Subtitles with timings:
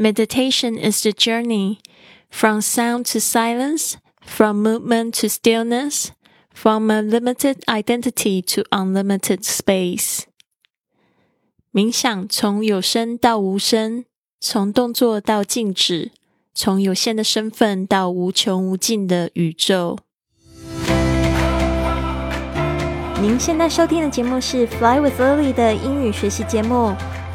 [0.00, 1.79] Meditation is the journey
[2.29, 6.11] from sound to silence, from movement to stillness,
[6.53, 10.23] from a limited identity to unlimited space.
[11.71, 14.05] 冥想从有声到无声，
[14.39, 16.11] 从动作到静止，
[16.53, 19.99] 从有限的身份到无穷无尽的宇宙。
[23.21, 26.95] 您现在收听的节目是《Fly with Lily》的英语学习节目。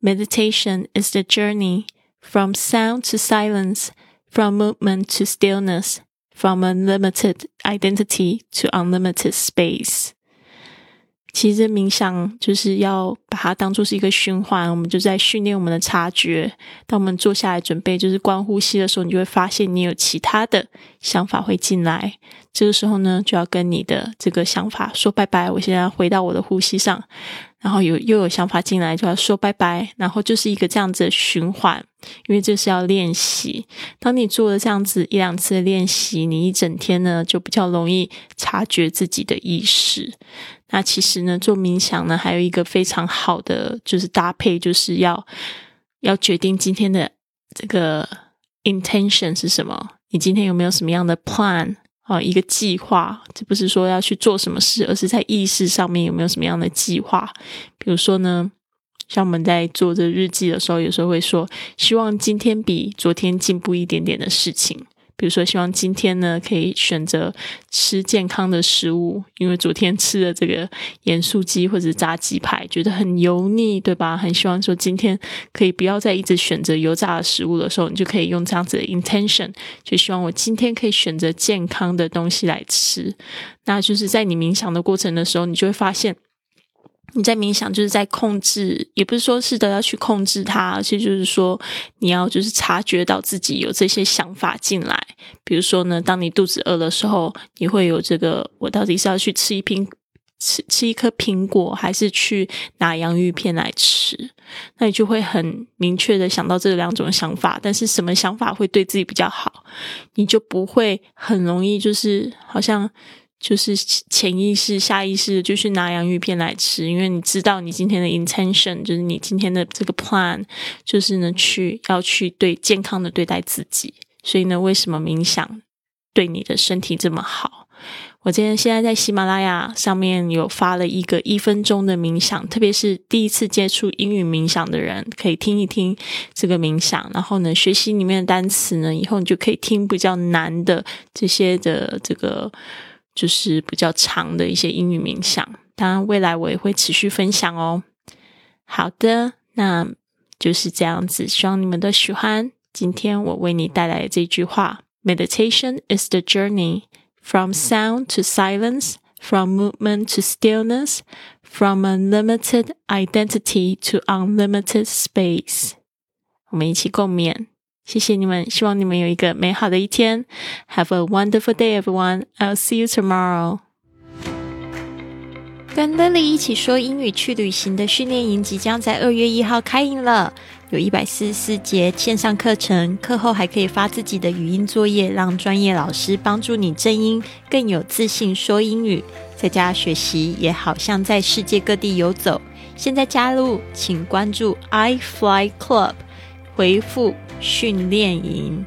[0.00, 1.86] Meditation is the journey
[2.20, 3.90] from sound to silence,
[4.28, 6.00] from movement to stillness,
[6.33, 10.09] From unlimited identity to unlimited space，
[11.31, 16.51] 其实冥想就是要把它当做是一个循环，我们就在训练我们的察觉。
[16.87, 20.65] 当我们坐下来准备就是观呼吸的时候，你就会发现你有其他的
[20.99, 22.17] 想法会进来。
[22.51, 25.51] 这个时候呢，就要跟你的这个想法说拜拜。
[25.51, 27.01] 我现在回到我的呼吸上，
[27.61, 31.83] 然后有又有想法进来就要说拜拜，然后就是一个这样子的循环。
[32.27, 33.67] 因为这是要练习，
[33.99, 40.11] 当你做了这样子一两次的练习，你一整天呢就比较容易察觉自己的意识。
[40.71, 45.23] 那其实呢，做冥想呢还有一个非常好的就是搭配，就是要
[45.99, 47.11] 要决定今天的
[47.53, 48.09] 这个
[48.63, 49.91] intention 是什么。
[50.09, 51.75] 你今天有没有什么样的 plan
[52.11, 52.21] 啊？
[52.21, 57.31] 一个计划，这不是说要去做什么事，而是在意识上面有没有什么样的计划？
[57.77, 58.51] 比如说呢，
[59.07, 61.47] 像我们在做这日记的时候，有时候会说，
[61.77, 64.85] 希望今天比昨天进步一点点的事情。
[65.21, 67.31] 比如说，希望今天呢可以选择
[67.69, 70.67] 吃健康的食物，因为昨天吃了这个
[71.03, 74.17] 盐酥鸡或者炸鸡排，觉得很油腻，对吧？
[74.17, 75.19] 很希望说今天
[75.53, 79.53] 可以不要再一直选择油炸的食物的时候，你就可以用这样子的 intention，
[79.83, 83.15] 就希望我今天可以选择健康的东西来吃。
[83.65, 86.15] 那就是在你冥想的过程的时候，你就会发现。
[87.13, 91.59] 你在冥想，就是在控制，也不是说是的要去控制它，而且就是说
[91.99, 94.97] 你要就是察觉到自己有这些想法进来。
[95.43, 99.85] 比如说呢，当你肚子饿的时候，你会有这个：我到底是要去吃一瓶
[100.39, 104.17] 吃吃一颗苹果，还是去拿洋芋片来吃？
[104.77, 107.59] 那你就会很明确的想到这两种想法。
[107.61, 109.63] 但是什么想法会对自己比较好？
[110.15, 112.89] 你就不会很容易就是好像。
[113.41, 120.43] 就是潜意识、下意识就去拿洋芋片来吃，因为你知道你今天的 intention 就是你今天的这个 plan
[120.85, 125.59] 就是呢去要去对健康的对待自己，所以呢，为什么冥想
[126.13, 127.67] 对你的身体这么好？
[128.21, 135.97] 我今天现在在喜马拉雅上面有发了一个一分钟的冥想，特别是第一次接触英语冥想的人可以听一听
[136.35, 142.51] 这个冥想，然后呢，学习里面的单词呢，以后你就可以听比较难的这些的这个。
[143.13, 147.83] 就是比较长的一些英语冥想，当然未来我也会持续分享哦。
[148.65, 149.87] 好的，那
[150.39, 152.51] 就是这样子，希望你们都喜欢。
[152.73, 156.83] 今天我为你带来的这句话：Meditation is the journey
[157.21, 160.99] from sound to silence, from movement to stillness,
[161.41, 165.71] from a limited identity to unlimited space。
[166.51, 167.47] 我们一起共勉。
[167.85, 170.25] 谢谢你们，希望你们有一个美好的一天。
[170.75, 172.23] Have a wonderful day, everyone.
[172.37, 173.59] I'll see you tomorrow.
[175.73, 180.33] 跟 Lily 一起说英语去旅行的训练营即将在二月一号开营了，
[180.69, 189.01] 有一百四十四节线上课程，课后还可以发自己的语音作业，让专业老师帮助你正音，更有自信说英语。
[189.37, 192.39] 在家学习也好像在世界各地游走。
[192.75, 195.93] 现在加入，请关注 i Fly Club，
[196.55, 197.13] 回复。
[197.41, 198.63] 训练营。